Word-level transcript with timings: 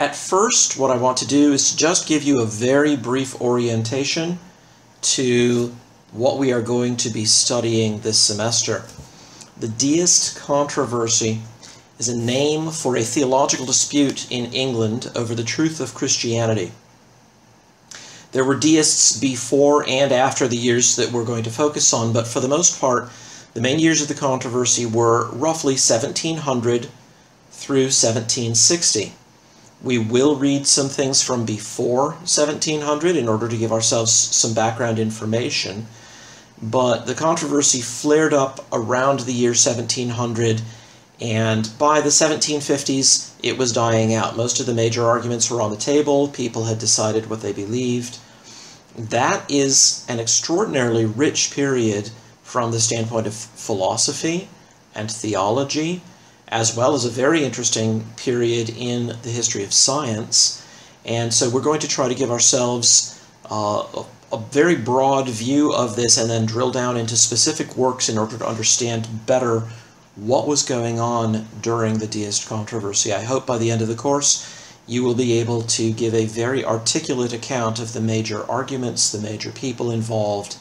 At 0.00 0.16
first, 0.16 0.76
what 0.76 0.90
I 0.90 0.96
want 0.96 1.18
to 1.18 1.26
do 1.26 1.52
is 1.52 1.70
to 1.70 1.76
just 1.76 2.08
give 2.08 2.24
you 2.24 2.40
a 2.40 2.46
very 2.46 2.96
brief 2.96 3.40
orientation 3.40 4.40
to 5.02 5.72
what 6.10 6.36
we 6.36 6.52
are 6.52 6.60
going 6.60 6.96
to 6.96 7.10
be 7.10 7.24
studying 7.24 8.00
this 8.00 8.18
semester. 8.18 8.86
The 9.56 9.68
deist 9.68 10.36
controversy 10.36 11.42
is 12.00 12.08
a 12.08 12.16
name 12.16 12.72
for 12.72 12.96
a 12.96 13.04
theological 13.04 13.66
dispute 13.66 14.28
in 14.32 14.52
England 14.52 15.12
over 15.14 15.32
the 15.32 15.44
truth 15.44 15.80
of 15.80 15.94
Christianity. 15.94 16.72
There 18.32 18.44
were 18.44 18.56
deists 18.56 19.16
before 19.16 19.88
and 19.88 20.10
after 20.10 20.48
the 20.48 20.56
years 20.56 20.96
that 20.96 21.12
we're 21.12 21.24
going 21.24 21.44
to 21.44 21.50
focus 21.50 21.92
on, 21.92 22.12
but 22.12 22.26
for 22.26 22.40
the 22.40 22.48
most 22.48 22.80
part, 22.80 23.10
the 23.52 23.60
main 23.60 23.78
years 23.78 24.02
of 24.02 24.08
the 24.08 24.14
controversy 24.14 24.86
were 24.86 25.30
roughly 25.30 25.74
1700 25.74 26.88
through 27.52 27.84
1760. 27.94 29.12
We 29.84 29.98
will 29.98 30.36
read 30.36 30.66
some 30.66 30.88
things 30.88 31.22
from 31.22 31.44
before 31.44 32.12
1700 32.12 33.16
in 33.16 33.28
order 33.28 33.48
to 33.48 33.56
give 33.56 33.70
ourselves 33.70 34.12
some 34.12 34.54
background 34.54 34.98
information, 34.98 35.86
but 36.60 37.06
the 37.06 37.14
controversy 37.14 37.82
flared 37.82 38.32
up 38.32 38.64
around 38.72 39.20
the 39.20 39.32
year 39.32 39.50
1700 39.50 40.62
and 41.20 41.70
by 41.78 42.00
the 42.00 42.08
1750s 42.08 43.32
it 43.42 43.58
was 43.58 43.72
dying 43.72 44.14
out. 44.14 44.36
Most 44.36 44.58
of 44.58 44.66
the 44.66 44.74
major 44.74 45.04
arguments 45.04 45.50
were 45.50 45.60
on 45.60 45.70
the 45.70 45.76
table, 45.76 46.28
people 46.28 46.64
had 46.64 46.78
decided 46.78 47.28
what 47.28 47.42
they 47.42 47.52
believed. 47.52 48.18
That 48.96 49.48
is 49.50 50.04
an 50.08 50.18
extraordinarily 50.18 51.04
rich 51.04 51.50
period 51.52 52.10
from 52.42 52.72
the 52.72 52.80
standpoint 52.80 53.26
of 53.26 53.34
philosophy 53.34 54.48
and 54.94 55.10
theology, 55.10 56.02
as 56.54 56.76
well 56.76 56.94
as 56.94 57.04
a 57.04 57.10
very 57.10 57.44
interesting 57.44 58.06
period 58.16 58.70
in 58.70 59.08
the 59.22 59.28
history 59.28 59.64
of 59.64 59.72
science. 59.72 60.64
And 61.04 61.34
so 61.34 61.50
we're 61.50 61.60
going 61.60 61.80
to 61.80 61.88
try 61.88 62.06
to 62.06 62.14
give 62.14 62.30
ourselves 62.30 63.20
uh, 63.50 63.82
a, 63.92 64.06
a 64.32 64.38
very 64.52 64.76
broad 64.76 65.28
view 65.28 65.72
of 65.72 65.96
this 65.96 66.16
and 66.16 66.30
then 66.30 66.46
drill 66.46 66.70
down 66.70 66.96
into 66.96 67.16
specific 67.16 67.76
works 67.76 68.08
in 68.08 68.16
order 68.16 68.38
to 68.38 68.46
understand 68.46 69.26
better 69.26 69.64
what 70.14 70.46
was 70.46 70.62
going 70.62 71.00
on 71.00 71.44
during 71.60 71.98
the 71.98 72.06
deist 72.06 72.48
controversy. 72.48 73.12
I 73.12 73.22
hope 73.22 73.46
by 73.46 73.58
the 73.58 73.72
end 73.72 73.82
of 73.82 73.88
the 73.88 73.96
course 73.96 74.48
you 74.86 75.02
will 75.02 75.16
be 75.16 75.40
able 75.40 75.62
to 75.62 75.90
give 75.90 76.14
a 76.14 76.26
very 76.26 76.64
articulate 76.64 77.32
account 77.32 77.80
of 77.80 77.94
the 77.94 78.00
major 78.00 78.48
arguments, 78.48 79.10
the 79.10 79.18
major 79.18 79.50
people 79.50 79.90
involved, 79.90 80.56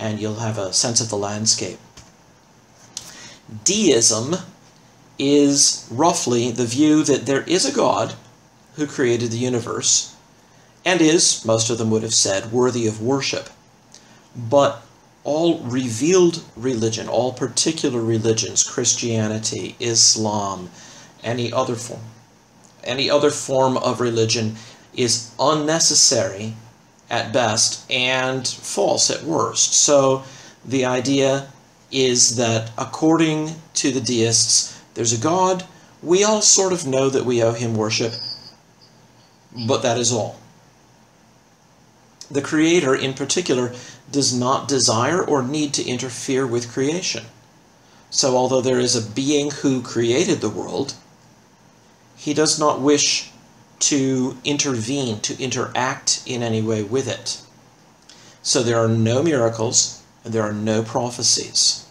and 0.00 0.18
you'll 0.18 0.40
have 0.40 0.58
a 0.58 0.72
sense 0.72 1.00
of 1.00 1.10
the 1.10 1.16
landscape. 1.16 1.78
Deism 3.62 4.34
is 5.18 5.88
roughly 5.90 6.50
the 6.50 6.64
view 6.64 7.02
that 7.04 7.26
there 7.26 7.42
is 7.42 7.64
a 7.64 7.74
God 7.74 8.14
who 8.76 8.86
created 8.86 9.30
the 9.30 9.38
universe 9.38 10.14
and 10.84 11.00
is, 11.00 11.44
most 11.44 11.70
of 11.70 11.78
them 11.78 11.90
would 11.90 12.02
have 12.02 12.14
said, 12.14 12.52
worthy 12.52 12.86
of 12.86 13.02
worship. 13.02 13.50
But 14.34 14.82
all 15.24 15.58
revealed 15.58 16.42
religion, 16.56 17.08
all 17.08 17.32
particular 17.32 18.00
religions, 18.00 18.62
Christianity, 18.62 19.76
Islam, 19.80 20.70
any 21.22 21.52
other 21.52 21.74
form, 21.74 22.00
any 22.84 23.10
other 23.10 23.30
form 23.30 23.76
of 23.76 24.00
religion 24.00 24.56
is 24.94 25.30
unnecessary 25.38 26.54
at 27.10 27.32
best 27.32 27.90
and 27.90 28.46
false 28.46 29.10
at 29.10 29.22
worst. 29.24 29.74
So 29.74 30.22
the 30.64 30.84
idea 30.84 31.48
is 31.90 32.36
that 32.36 32.70
according 32.78 33.56
to 33.74 33.90
the 33.90 34.00
deists, 34.00 34.77
there's 34.98 35.12
a 35.12 35.16
God, 35.16 35.64
we 36.02 36.24
all 36.24 36.42
sort 36.42 36.72
of 36.72 36.84
know 36.84 37.08
that 37.08 37.24
we 37.24 37.40
owe 37.40 37.52
him 37.52 37.76
worship, 37.76 38.14
but 39.64 39.82
that 39.82 39.96
is 39.96 40.12
all. 40.12 40.40
The 42.28 42.42
Creator, 42.42 42.96
in 42.96 43.14
particular, 43.14 43.72
does 44.10 44.36
not 44.36 44.66
desire 44.66 45.22
or 45.22 45.40
need 45.40 45.72
to 45.74 45.86
interfere 45.86 46.44
with 46.44 46.72
creation. 46.72 47.26
So, 48.10 48.36
although 48.36 48.60
there 48.60 48.80
is 48.80 48.96
a 48.96 49.08
being 49.08 49.52
who 49.52 49.82
created 49.82 50.40
the 50.40 50.50
world, 50.50 50.94
he 52.16 52.34
does 52.34 52.58
not 52.58 52.80
wish 52.80 53.30
to 53.78 54.36
intervene, 54.42 55.20
to 55.20 55.40
interact 55.40 56.24
in 56.26 56.42
any 56.42 56.60
way 56.60 56.82
with 56.82 57.06
it. 57.06 57.40
So 58.42 58.64
there 58.64 58.80
are 58.80 58.88
no 58.88 59.22
miracles 59.22 60.02
and 60.24 60.34
there 60.34 60.42
are 60.42 60.52
no 60.52 60.82
prophecies. 60.82 61.87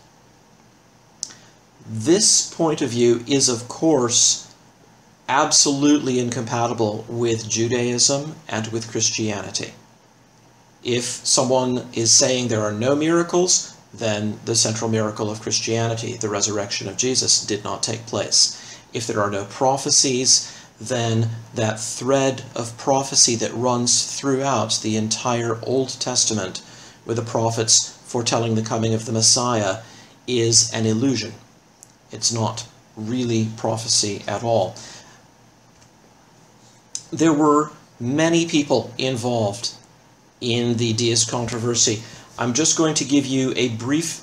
This 1.89 2.53
point 2.53 2.81
of 2.81 2.89
view 2.89 3.23
is, 3.27 3.47
of 3.47 3.69
course, 3.69 4.53
absolutely 5.29 6.19
incompatible 6.19 7.05
with 7.07 7.47
Judaism 7.47 8.35
and 8.49 8.67
with 8.67 8.91
Christianity. 8.91 9.73
If 10.83 11.05
someone 11.05 11.87
is 11.93 12.11
saying 12.11 12.49
there 12.49 12.61
are 12.61 12.73
no 12.73 12.93
miracles, 12.93 13.77
then 13.93 14.37
the 14.43 14.55
central 14.55 14.89
miracle 14.89 15.29
of 15.29 15.41
Christianity, 15.41 16.17
the 16.17 16.27
resurrection 16.27 16.89
of 16.89 16.97
Jesus, 16.97 17.45
did 17.45 17.63
not 17.63 17.83
take 17.83 18.05
place. 18.05 18.77
If 18.91 19.07
there 19.07 19.21
are 19.21 19.31
no 19.31 19.45
prophecies, 19.45 20.53
then 20.81 21.29
that 21.55 21.79
thread 21.79 22.43
of 22.53 22.77
prophecy 22.77 23.35
that 23.37 23.53
runs 23.53 24.19
throughout 24.19 24.79
the 24.81 24.97
entire 24.97 25.57
Old 25.63 25.89
Testament 26.01 26.61
with 27.05 27.15
the 27.15 27.23
prophets 27.23 27.97
foretelling 28.05 28.55
the 28.55 28.61
coming 28.61 28.93
of 28.93 29.05
the 29.05 29.13
Messiah 29.13 29.83
is 30.27 30.69
an 30.73 30.85
illusion. 30.85 31.33
It's 32.11 32.31
not 32.31 32.67
really 32.95 33.49
prophecy 33.57 34.23
at 34.27 34.43
all. 34.43 34.75
There 37.11 37.33
were 37.33 37.71
many 37.99 38.47
people 38.47 38.93
involved 38.97 39.71
in 40.41 40.77
the 40.77 40.93
deist 40.93 41.29
controversy. 41.29 42.01
I'm 42.37 42.53
just 42.53 42.77
going 42.77 42.93
to 42.95 43.05
give 43.05 43.25
you 43.25 43.53
a 43.55 43.69
brief 43.69 44.21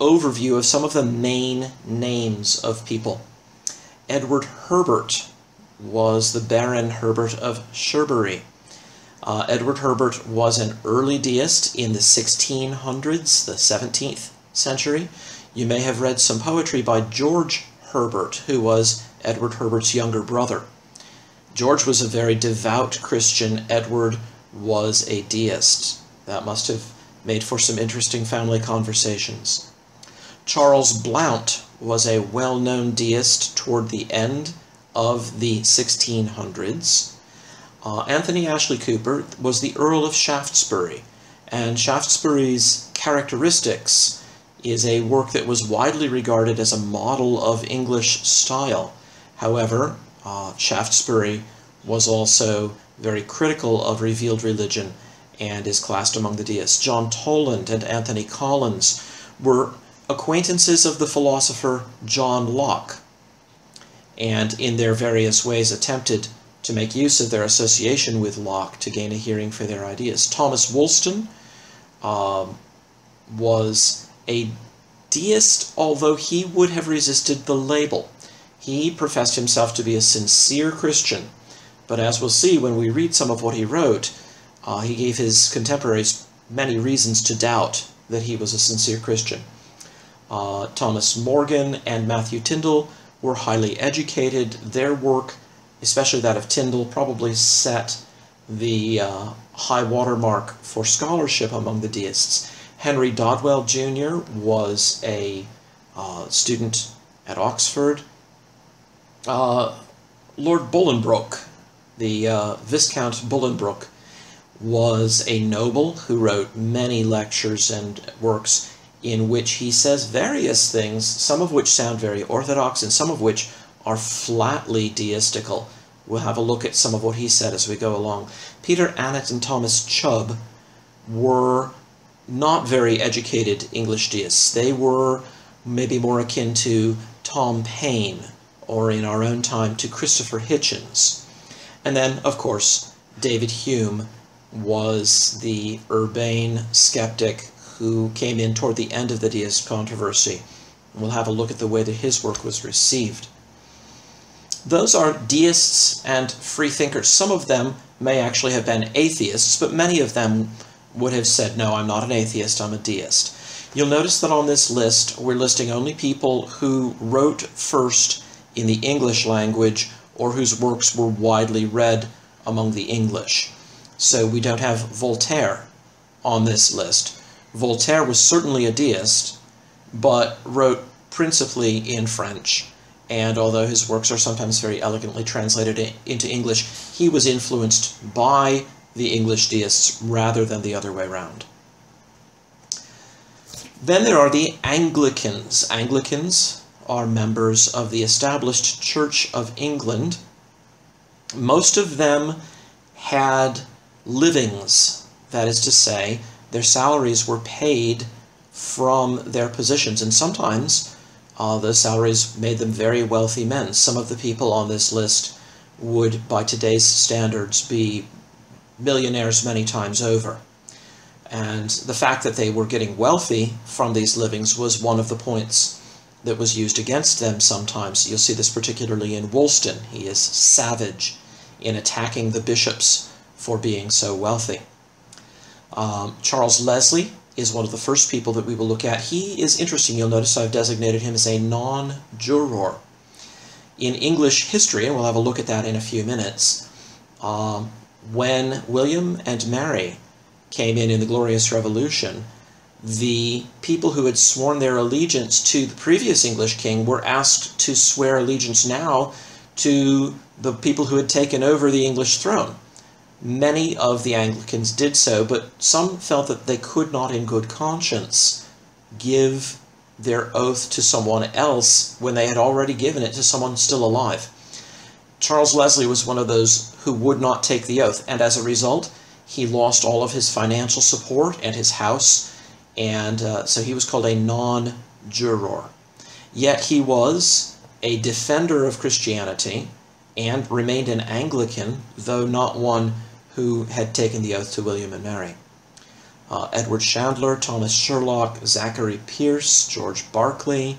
overview 0.00 0.56
of 0.56 0.64
some 0.64 0.84
of 0.84 0.92
the 0.92 1.04
main 1.04 1.72
names 1.84 2.58
of 2.64 2.86
people. 2.86 3.20
Edward 4.08 4.44
Herbert 4.44 5.26
was 5.78 6.32
the 6.32 6.40
Baron 6.40 6.90
Herbert 6.90 7.38
of 7.38 7.70
Cherbury. 7.72 8.42
Uh, 9.22 9.44
Edward 9.48 9.78
Herbert 9.78 10.26
was 10.26 10.58
an 10.58 10.78
early 10.84 11.18
deist 11.18 11.76
in 11.76 11.92
the 11.92 11.98
1600s, 11.98 13.44
the 13.44 13.52
17th 13.52 14.30
century. 14.52 15.08
You 15.52 15.66
may 15.66 15.80
have 15.80 16.00
read 16.00 16.20
some 16.20 16.38
poetry 16.38 16.80
by 16.80 17.00
George 17.00 17.64
Herbert, 17.90 18.36
who 18.46 18.60
was 18.60 19.02
Edward 19.24 19.54
Herbert's 19.54 19.96
younger 19.96 20.22
brother. 20.22 20.62
George 21.54 21.86
was 21.86 22.00
a 22.00 22.06
very 22.06 22.36
devout 22.36 23.00
Christian. 23.02 23.64
Edward 23.68 24.18
was 24.52 25.08
a 25.08 25.22
deist. 25.22 25.98
That 26.26 26.44
must 26.44 26.68
have 26.68 26.92
made 27.24 27.42
for 27.42 27.58
some 27.58 27.80
interesting 27.80 28.24
family 28.24 28.60
conversations. 28.60 29.72
Charles 30.46 30.92
Blount 30.92 31.64
was 31.80 32.06
a 32.06 32.20
well-known 32.20 32.92
deist 32.92 33.56
toward 33.56 33.88
the 33.88 34.06
end 34.12 34.52
of 34.94 35.40
the 35.40 35.62
1600s. 35.62 37.14
Uh, 37.84 38.02
Anthony 38.02 38.46
Ashley 38.46 38.78
Cooper 38.78 39.24
was 39.40 39.60
the 39.60 39.74
Earl 39.76 40.04
of 40.04 40.14
Shaftesbury, 40.14 41.02
and 41.48 41.78
Shaftesbury's 41.78 42.88
Characteristics 42.94 44.19
is 44.62 44.86
a 44.86 45.00
work 45.02 45.32
that 45.32 45.46
was 45.46 45.66
widely 45.66 46.08
regarded 46.08 46.58
as 46.58 46.72
a 46.72 46.78
model 46.78 47.42
of 47.42 47.64
English 47.68 48.22
style. 48.22 48.92
However, 49.36 49.96
uh, 50.24 50.56
Shaftesbury 50.56 51.42
was 51.84 52.06
also 52.06 52.76
very 52.98 53.22
critical 53.22 53.82
of 53.82 54.02
revealed 54.02 54.42
religion 54.42 54.92
and 55.38 55.66
is 55.66 55.80
classed 55.80 56.16
among 56.16 56.36
the 56.36 56.44
deists. 56.44 56.78
John 56.78 57.08
Toland 57.08 57.70
and 57.70 57.82
Anthony 57.84 58.24
Collins 58.24 59.02
were 59.40 59.72
acquaintances 60.08 60.84
of 60.84 60.98
the 60.98 61.06
philosopher 61.06 61.84
John 62.04 62.52
Locke, 62.52 62.98
and 64.18 64.58
in 64.60 64.76
their 64.76 64.92
various 64.92 65.44
ways 65.44 65.72
attempted 65.72 66.28
to 66.62 66.74
make 66.74 66.94
use 66.94 67.20
of 67.20 67.30
their 67.30 67.44
association 67.44 68.20
with 68.20 68.36
Locke 68.36 68.78
to 68.80 68.90
gain 68.90 69.12
a 69.12 69.14
hearing 69.14 69.50
for 69.50 69.64
their 69.64 69.86
ideas. 69.86 70.26
Thomas 70.26 70.70
Woolston 70.70 71.28
um, 72.02 72.58
was 73.34 74.09
a 74.30 74.48
deist, 75.10 75.74
although 75.76 76.14
he 76.14 76.44
would 76.44 76.70
have 76.70 76.88
resisted 76.88 77.44
the 77.44 77.54
label. 77.54 78.08
He 78.60 78.90
professed 78.90 79.34
himself 79.34 79.74
to 79.74 79.82
be 79.82 79.96
a 79.96 80.00
sincere 80.00 80.70
Christian, 80.70 81.30
but 81.88 81.98
as 81.98 82.20
we'll 82.20 82.30
see 82.30 82.56
when 82.56 82.76
we 82.76 82.88
read 82.88 83.14
some 83.14 83.30
of 83.30 83.42
what 83.42 83.56
he 83.56 83.64
wrote, 83.64 84.12
uh, 84.64 84.80
he 84.80 84.94
gave 84.94 85.18
his 85.18 85.50
contemporaries 85.52 86.26
many 86.48 86.78
reasons 86.78 87.22
to 87.24 87.34
doubt 87.34 87.86
that 88.08 88.22
he 88.22 88.36
was 88.36 88.54
a 88.54 88.58
sincere 88.58 88.98
Christian. 88.98 89.40
Uh, 90.30 90.68
Thomas 90.76 91.16
Morgan 91.16 91.80
and 91.84 92.06
Matthew 92.06 92.38
Tindal 92.38 92.88
were 93.20 93.34
highly 93.34 93.78
educated. 93.80 94.52
Their 94.52 94.94
work, 94.94 95.34
especially 95.82 96.20
that 96.20 96.36
of 96.36 96.48
Tindal, 96.48 96.90
probably 96.90 97.34
set 97.34 97.98
the 98.48 99.00
uh, 99.00 99.30
high 99.54 99.82
watermark 99.82 100.54
for 100.62 100.84
scholarship 100.84 101.52
among 101.52 101.80
the 101.80 101.88
deists. 101.88 102.59
Henry 102.80 103.10
Dodwell 103.10 103.64
Jr. 103.64 104.20
was 104.34 105.02
a 105.04 105.44
uh, 105.94 106.26
student 106.30 106.90
at 107.26 107.36
Oxford. 107.36 108.00
Uh, 109.26 109.78
Lord 110.38 110.70
Bolingbroke, 110.70 111.46
the 111.98 112.26
uh, 112.26 112.54
Viscount 112.54 113.16
Bolingbroke, 113.28 113.88
was 114.62 115.28
a 115.28 115.44
noble 115.44 115.92
who 115.92 116.16
wrote 116.16 116.56
many 116.56 117.04
lectures 117.04 117.70
and 117.70 118.00
works 118.18 118.74
in 119.02 119.28
which 119.28 119.52
he 119.52 119.70
says 119.70 120.06
various 120.06 120.72
things, 120.72 121.04
some 121.04 121.42
of 121.42 121.52
which 121.52 121.68
sound 121.68 121.98
very 121.98 122.22
orthodox 122.22 122.82
and 122.82 122.90
some 122.90 123.10
of 123.10 123.20
which 123.20 123.50
are 123.84 123.98
flatly 123.98 124.88
deistical. 124.88 125.66
We'll 126.06 126.20
have 126.20 126.38
a 126.38 126.40
look 126.40 126.64
at 126.64 126.74
some 126.74 126.94
of 126.94 127.04
what 127.04 127.16
he 127.16 127.28
said 127.28 127.52
as 127.52 127.68
we 127.68 127.76
go 127.76 127.94
along. 127.94 128.30
Peter 128.62 128.88
Annett 128.96 129.30
and 129.30 129.42
Thomas 129.42 129.84
Chubb 129.84 130.38
were 131.06 131.72
not 132.30 132.68
very 132.68 133.00
educated 133.00 133.68
English 133.72 134.10
deists. 134.10 134.52
They 134.52 134.72
were 134.72 135.22
maybe 135.64 135.98
more 135.98 136.20
akin 136.20 136.54
to 136.54 136.96
Tom 137.22 137.62
Paine, 137.64 138.20
or 138.66 138.90
in 138.90 139.04
our 139.04 139.22
own 139.22 139.42
time 139.42 139.76
to 139.76 139.88
Christopher 139.88 140.40
Hitchens. 140.40 141.26
And 141.84 141.96
then, 141.96 142.20
of 142.24 142.38
course, 142.38 142.94
David 143.20 143.50
Hume 143.50 144.08
was 144.52 145.40
the 145.40 145.80
urbane 145.90 146.60
skeptic 146.72 147.48
who 147.78 148.10
came 148.14 148.38
in 148.38 148.54
toward 148.54 148.76
the 148.76 148.92
end 148.92 149.10
of 149.10 149.20
the 149.20 149.30
deist 149.30 149.68
controversy. 149.68 150.42
We'll 150.94 151.10
have 151.10 151.28
a 151.28 151.32
look 151.32 151.50
at 151.50 151.58
the 151.58 151.66
way 151.66 151.82
that 151.82 151.92
his 151.92 152.22
work 152.22 152.44
was 152.44 152.64
received. 152.64 153.28
Those 154.66 154.94
are 154.94 155.18
deists 155.26 156.04
and 156.04 156.30
freethinkers. 156.30 157.08
Some 157.08 157.30
of 157.30 157.46
them 157.46 157.76
may 157.98 158.18
actually 158.18 158.52
have 158.52 158.66
been 158.66 158.90
atheists, 158.94 159.58
but 159.58 159.72
many 159.72 160.00
of 160.00 160.14
them 160.14 160.50
would 160.94 161.12
have 161.12 161.26
said, 161.26 161.56
no, 161.56 161.74
I'm 161.74 161.86
not 161.86 162.04
an 162.04 162.12
atheist, 162.12 162.60
I'm 162.60 162.74
a 162.74 162.78
deist. 162.78 163.36
You'll 163.74 163.86
notice 163.86 164.20
that 164.20 164.32
on 164.32 164.46
this 164.46 164.70
list, 164.70 165.18
we're 165.18 165.34
listing 165.34 165.70
only 165.70 165.94
people 165.94 166.46
who 166.46 166.96
wrote 167.00 167.42
first 167.42 168.24
in 168.56 168.66
the 168.66 168.80
English 168.82 169.26
language 169.26 169.90
or 170.16 170.32
whose 170.32 170.60
works 170.60 170.96
were 170.96 171.06
widely 171.06 171.64
read 171.64 172.08
among 172.46 172.72
the 172.72 172.84
English. 172.84 173.52
So 173.96 174.26
we 174.26 174.40
don't 174.40 174.60
have 174.60 174.88
Voltaire 174.88 175.66
on 176.24 176.44
this 176.44 176.74
list. 176.74 177.22
Voltaire 177.54 178.04
was 178.04 178.18
certainly 178.18 178.66
a 178.66 178.72
deist, 178.72 179.38
but 179.94 180.38
wrote 180.44 180.82
principally 181.10 181.78
in 181.78 182.06
French. 182.06 182.66
And 183.08 183.38
although 183.38 183.66
his 183.66 183.88
works 183.88 184.10
are 184.10 184.18
sometimes 184.18 184.60
very 184.60 184.80
elegantly 184.80 185.24
translated 185.24 185.92
into 186.06 186.28
English, 186.28 186.66
he 186.94 187.08
was 187.08 187.26
influenced 187.26 188.14
by 188.14 188.64
the 189.00 189.14
English 189.14 189.48
deists 189.48 190.02
rather 190.02 190.44
than 190.44 190.60
the 190.60 190.74
other 190.74 190.92
way 190.92 191.06
around. 191.06 191.46
Then 193.82 194.04
there 194.04 194.18
are 194.18 194.28
the 194.28 194.56
Anglicans. 194.62 195.66
Anglicans 195.70 196.62
are 196.86 197.06
members 197.06 197.66
of 197.66 197.90
the 197.90 198.02
established 198.02 198.82
Church 198.82 199.32
of 199.32 199.52
England. 199.56 200.18
Most 201.34 201.78
of 201.78 201.96
them 201.96 202.42
had 202.96 203.62
livings, 204.04 205.06
that 205.30 205.48
is 205.48 205.60
to 205.60 205.72
say, 205.72 206.20
their 206.50 206.62
salaries 206.62 207.26
were 207.26 207.38
paid 207.38 208.04
from 208.52 209.22
their 209.24 209.48
positions, 209.48 210.02
and 210.02 210.12
sometimes 210.12 210.94
uh, 211.38 211.56
those 211.56 211.78
salaries 211.78 212.36
made 212.36 212.58
them 212.58 212.70
very 212.70 213.02
wealthy 213.02 213.46
men. 213.46 213.72
Some 213.72 213.96
of 213.96 214.10
the 214.10 214.16
people 214.16 214.52
on 214.52 214.68
this 214.68 214.92
list 214.92 215.38
would, 215.78 216.28
by 216.28 216.44
today's 216.44 216.84
standards, 216.84 217.66
be 217.66 218.04
millionaires 218.80 219.44
many 219.44 219.64
times 219.64 220.02
over. 220.02 220.40
And 221.30 221.70
the 221.70 221.94
fact 221.94 222.24
that 222.24 222.34
they 222.34 222.50
were 222.50 222.66
getting 222.66 222.96
wealthy 222.96 223.54
from 223.64 223.92
these 223.92 224.16
livings 224.16 224.58
was 224.58 224.82
one 224.82 224.98
of 224.98 225.08
the 225.08 225.16
points 225.16 225.80
that 226.24 226.38
was 226.38 226.58
used 226.58 226.78
against 226.78 227.20
them 227.20 227.40
sometimes. 227.40 228.08
You'll 228.08 228.18
see 228.18 228.34
this 228.34 228.52
particularly 228.52 229.14
in 229.14 229.30
Woolston. 229.30 229.84
He 229.90 230.06
is 230.06 230.18
savage 230.18 231.16
in 231.60 231.76
attacking 231.76 232.30
the 232.30 232.40
bishops 232.40 233.12
for 233.36 233.56
being 233.56 233.90
so 233.90 234.14
wealthy. 234.14 234.60
Um, 235.72 236.16
Charles 236.20 236.60
Leslie 236.60 237.12
is 237.36 237.52
one 237.52 237.64
of 237.64 237.70
the 237.70 237.78
first 237.78 238.10
people 238.10 238.32
that 238.34 238.44
we 238.44 238.54
will 238.54 238.66
look 238.66 238.84
at. 238.84 239.00
He 239.00 239.40
is 239.40 239.60
interesting. 239.60 239.96
You'll 239.96 240.08
notice 240.08 240.36
I've 240.36 240.52
designated 240.52 241.02
him 241.02 241.14
as 241.14 241.26
a 241.26 241.38
non-juror. 241.38 242.74
In 243.78 243.94
English 243.94 244.50
history, 244.50 244.84
and 244.84 244.94
we'll 244.94 245.06
have 245.06 245.14
a 245.14 245.20
look 245.20 245.38
at 245.38 245.46
that 245.46 245.64
in 245.64 245.74
a 245.74 245.80
few 245.80 246.04
minutes, 246.04 246.68
um, 247.22 247.70
when 248.12 248.62
William 248.66 249.20
and 249.26 249.46
Mary 249.46 249.98
came 250.50 250.76
in 250.76 250.90
in 250.90 251.00
the 251.00 251.06
Glorious 251.06 251.52
Revolution, 251.52 252.24
the 252.82 253.44
people 253.60 253.92
who 253.92 254.06
had 254.06 254.16
sworn 254.16 254.58
their 254.58 254.76
allegiance 254.76 255.42
to 255.52 255.66
the 255.66 255.76
previous 255.76 256.24
English 256.24 256.56
king 256.56 256.86
were 256.86 257.04
asked 257.04 257.58
to 257.60 257.76
swear 257.76 258.16
allegiance 258.16 258.66
now 258.66 259.12
to 259.56 260.14
the 260.40 260.52
people 260.52 260.86
who 260.86 260.96
had 260.96 261.08
taken 261.08 261.42
over 261.42 261.70
the 261.70 261.84
English 261.84 262.18
throne. 262.18 262.56
Many 263.20 263.76
of 263.76 264.02
the 264.02 264.14
Anglicans 264.14 264.72
did 264.72 264.96
so, 264.96 265.24
but 265.24 265.50
some 265.62 265.98
felt 265.98 266.28
that 266.28 266.46
they 266.46 266.56
could 266.56 266.90
not, 266.90 267.14
in 267.14 267.26
good 267.26 267.48
conscience, 267.50 268.48
give 268.98 269.58
their 269.98 270.34
oath 270.34 270.70
to 270.70 270.80
someone 270.80 271.24
else 271.34 271.96
when 271.98 272.14
they 272.14 272.26
had 272.26 272.38
already 272.38 272.72
given 272.72 273.02
it 273.02 273.12
to 273.12 273.22
someone 273.22 273.58
still 273.58 273.84
alive. 273.84 274.30
Charles 275.20 275.54
Leslie 275.54 275.86
was 275.86 276.06
one 276.06 276.18
of 276.18 276.28
those 276.28 276.74
who 276.84 276.94
would 276.94 277.20
not 277.20 277.42
take 277.42 277.66
the 277.66 277.82
oath, 277.82 278.02
and 278.08 278.22
as 278.22 278.36
a 278.36 278.42
result, 278.42 278.90
he 279.26 279.46
lost 279.46 279.84
all 279.84 280.02
of 280.02 280.12
his 280.12 280.32
financial 280.32 280.82
support 280.82 281.38
and 281.42 281.54
his 281.54 281.72
house, 281.72 282.34
and 282.76 283.20
uh, 283.22 283.44
so 283.44 283.62
he 283.62 283.74
was 283.74 283.84
called 283.84 284.06
a 284.06 284.14
non 284.14 284.74
juror. 285.08 285.64
Yet 286.32 286.64
he 286.64 286.80
was 286.80 287.56
a 287.82 288.00
defender 288.00 288.64
of 288.64 288.78
Christianity 288.78 289.68
and 290.16 290.50
remained 290.50 290.88
an 290.88 291.00
Anglican, 291.00 291.82
though 291.96 292.26
not 292.26 292.58
one 292.58 292.94
who 293.34 293.64
had 293.64 293.94
taken 293.94 294.22
the 294.22 294.34
oath 294.34 294.52
to 294.54 294.62
William 294.62 294.92
and 294.92 295.04
Mary. 295.04 295.34
Uh, 296.30 296.48
Edward 296.52 296.80
Chandler, 296.80 297.36
Thomas 297.36 297.72
Sherlock, 297.72 298.38
Zachary 298.46 299.00
Pearce, 299.06 299.68
George 299.68 300.10
Berkeley, 300.12 300.78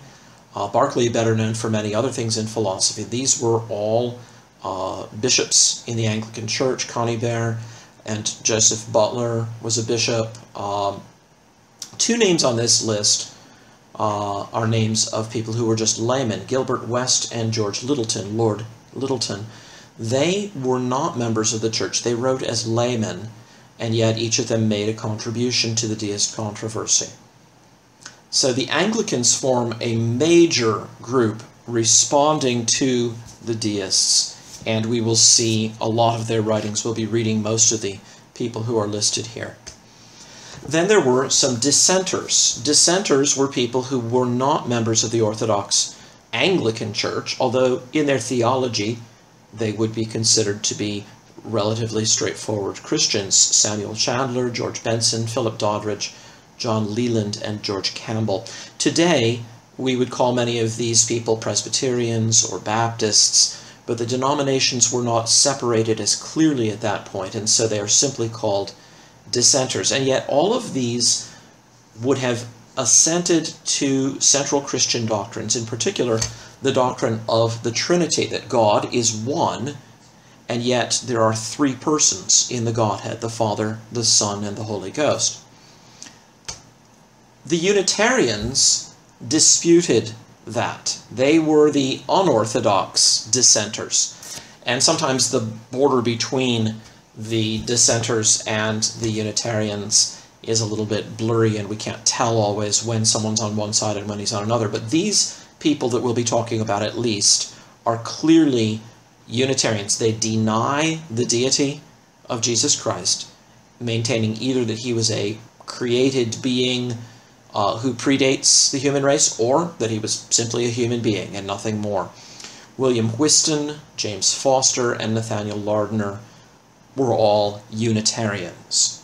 uh, 0.56 0.68
Berkeley 0.68 1.10
better 1.10 1.36
known 1.36 1.54
for 1.54 1.70
many 1.70 1.96
other 1.96 2.10
things 2.10 2.38
in 2.38 2.48
philosophy. 2.48 3.04
These 3.04 3.42
were 3.42 3.62
all 3.70 4.20
uh, 4.64 5.08
bishops 5.20 5.84
in 5.88 5.98
the 5.98 6.06
Anglican 6.06 6.48
Church. 6.48 6.88
Conybeare 6.88 7.58
and 8.06 8.36
Joseph 8.44 8.92
Butler 8.92 9.48
was 9.62 9.78
a 9.78 9.84
bishop. 9.84 10.38
Um, 10.58 11.02
two 11.98 12.18
names 12.18 12.44
on 12.44 12.56
this 12.58 12.84
list 12.84 13.34
uh, 13.96 14.44
are 14.54 14.68
names 14.68 15.08
of 15.08 15.32
people 15.32 15.54
who 15.54 15.66
were 15.66 15.76
just 15.76 16.00
laymen, 16.00 16.46
Gilbert 16.46 16.88
West 16.88 17.34
and 17.34 17.52
George 17.52 17.82
Lyttelton, 17.82 18.36
Lord 18.36 18.66
Lyttelton. 18.96 19.46
They 20.00 20.52
were 20.56 20.80
not 20.80 21.18
members 21.18 21.54
of 21.54 21.62
the 21.62 21.70
church. 21.70 22.04
They 22.04 22.16
wrote 22.16 22.42
as 22.42 22.68
laymen, 22.68 23.30
and 23.80 23.94
yet 23.94 24.18
each 24.18 24.40
of 24.40 24.48
them 24.48 24.68
made 24.68 24.90
a 24.90 24.94
contribution 24.98 25.76
to 25.76 25.88
the 25.88 25.96
deist 25.96 26.36
controversy. 26.36 27.10
So 28.30 28.54
the 28.54 28.70
Anglicans 28.70 29.38
form 29.38 29.76
a 29.82 29.96
major 29.98 30.88
group 31.02 31.44
responding 31.68 32.66
to 32.66 33.14
the 33.44 33.54
deists 33.54 34.41
and 34.66 34.86
we 34.86 35.02
will 35.02 35.16
see 35.16 35.74
a 35.80 35.88
lot 35.88 36.20
of 36.20 36.28
their 36.28 36.42
writings. 36.42 36.84
We'll 36.84 36.94
be 36.94 37.06
reading 37.06 37.42
most 37.42 37.72
of 37.72 37.82
the 37.82 38.00
people 38.34 38.64
who 38.64 38.78
are 38.78 38.88
listed 38.88 39.28
here. 39.28 39.58
Then 40.68 40.88
there 40.88 41.02
were 41.02 41.30
some 41.30 41.56
dissenters. 41.60 42.62
Dissenters 42.64 43.36
were 43.36 43.48
people 43.48 43.84
who 43.84 44.00
were 44.00 44.26
not 44.26 44.70
members 44.70 45.04
of 45.04 45.12
the 45.12 45.22
Orthodox 45.22 45.96
Anglican 46.34 46.94
Church, 46.94 47.40
although 47.40 47.82
in 47.92 48.06
their 48.06 48.20
theology 48.20 49.00
they 49.54 49.72
would 49.72 49.94
be 49.94 50.06
considered 50.06 50.64
to 50.64 50.76
be 50.76 51.06
relatively 51.44 52.06
straightforward 52.06 52.84
Christians. 52.84 53.36
Samuel 53.36 53.96
Chandler, 53.96 54.50
George 54.50 54.84
Benson, 54.84 55.28
Philip 55.28 55.58
Doddridge, 55.58 56.14
John 56.58 56.94
Leland, 56.94 57.42
and 57.44 57.64
George 57.64 57.96
Campbell. 57.96 58.46
Today, 58.78 59.42
we 59.78 59.96
would 59.96 60.12
call 60.12 60.32
many 60.34 60.60
of 60.60 60.78
these 60.78 61.06
people 61.06 61.38
Presbyterians 61.38 62.46
or 62.46 62.60
Baptists, 62.60 63.58
but 63.92 63.98
the 63.98 64.06
denominations 64.06 64.90
were 64.90 65.04
not 65.04 65.28
separated 65.28 66.00
as 66.00 66.16
clearly 66.16 66.70
at 66.70 66.80
that 66.80 67.04
point, 67.04 67.36
and 67.36 67.50
so 67.50 67.68
they 67.68 67.78
are 67.78 67.90
simply 67.90 68.30
called 68.30 68.74
dissenters. 69.30 69.92
And 69.92 70.06
yet 70.06 70.26
all 70.30 70.54
of 70.54 70.74
these 70.74 71.30
would 72.02 72.18
have 72.20 72.48
assented 72.78 73.54
to 73.66 74.18
central 74.22 74.62
Christian 74.62 75.06
doctrines, 75.06 75.58
in 75.58 75.66
particular 75.66 76.22
the 76.62 76.72
doctrine 76.72 77.20
of 77.28 77.64
the 77.64 77.72
Trinity, 77.72 78.28
that 78.28 78.48
God 78.48 78.94
is 78.94 79.14
one, 79.14 79.76
and 80.48 80.64
yet 80.64 81.04
there 81.06 81.22
are 81.22 81.36
three 81.36 81.76
persons 81.76 82.50
in 82.50 82.64
the 82.64 82.72
Godhead, 82.72 83.20
the 83.20 83.30
Father, 83.30 83.80
the 83.92 84.06
Son, 84.06 84.46
and 84.46 84.56
the 84.56 84.64
Holy 84.64 84.92
Ghost. 84.92 85.42
The 87.46 87.58
Unitarians 87.58 88.96
disputed 89.28 90.14
that. 90.54 91.00
They 91.12 91.40
were 91.40 91.72
the 91.72 92.02
unorthodox 92.08 93.26
dissenters. 93.26 94.40
And 94.66 94.84
sometimes 94.84 95.32
the 95.32 95.40
border 95.72 96.02
between 96.02 96.76
the 97.18 97.60
dissenters 97.66 98.44
and 98.48 98.84
the 98.84 99.10
Unitarians 99.10 100.18
is 100.44 100.62
a 100.62 100.66
little 100.66 100.86
bit 100.86 101.18
blurry 101.18 101.58
and 101.58 101.70
we 101.70 101.76
can't 101.76 102.06
tell 102.06 102.38
always 102.38 102.84
when 102.84 103.06
someone's 103.06 103.42
on 103.42 103.56
one 103.56 103.74
side 103.74 103.98
and 103.98 104.10
when 104.10 104.20
he's 104.20 104.34
on 104.34 104.44
another. 104.44 104.68
But 104.68 104.90
these 104.90 105.46
people 105.60 105.90
that 105.90 106.02
we'll 106.02 106.14
be 106.14 106.24
talking 106.24 106.62
about 106.62 106.84
at 106.84 106.98
least 106.98 107.56
are 107.86 107.98
clearly 108.00 108.82
Unitarians. 109.28 109.98
They 109.98 110.12
deny 110.12 111.00
the 111.10 111.26
deity 111.26 111.82
of 112.30 112.42
Jesus 112.42 112.80
Christ, 112.80 113.30
maintaining 113.80 114.36
either 114.38 114.66
that 114.66 114.80
he 114.80 114.94
was 114.94 115.12
a 115.12 115.38
created 115.66 116.38
being 116.42 116.98
uh, 117.54 117.78
who 117.78 117.94
predates 117.94 118.72
the 118.72 118.78
human 118.78 119.04
race 119.04 119.40
or 119.40 119.74
that 119.80 119.90
he 119.90 120.00
was 120.00 120.26
simply 120.30 120.66
a 120.66 120.70
human 120.70 121.02
being 121.02 121.36
and 121.36 121.46
nothing 121.46 121.80
more. 121.80 122.10
William 122.78 123.10
Whiston, 123.10 123.78
James 123.98 124.34
Foster, 124.34 124.94
and 124.94 125.14
Nathaniel 125.14 125.58
Lardner 125.58 126.20
were 126.96 127.14
all 127.14 127.62
Unitarians. 127.70 129.04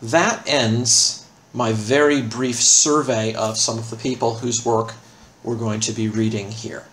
That 0.00 0.42
ends 0.46 1.26
my 1.52 1.72
very 1.72 2.22
brief 2.22 2.56
survey 2.56 3.34
of 3.34 3.58
some 3.58 3.78
of 3.78 3.90
the 3.90 3.96
people 3.96 4.36
whose 4.36 4.64
work 4.64 4.94
we're 5.42 5.56
going 5.56 5.80
to 5.80 5.92
be 5.92 6.08
reading 6.08 6.50
here. 6.50 6.84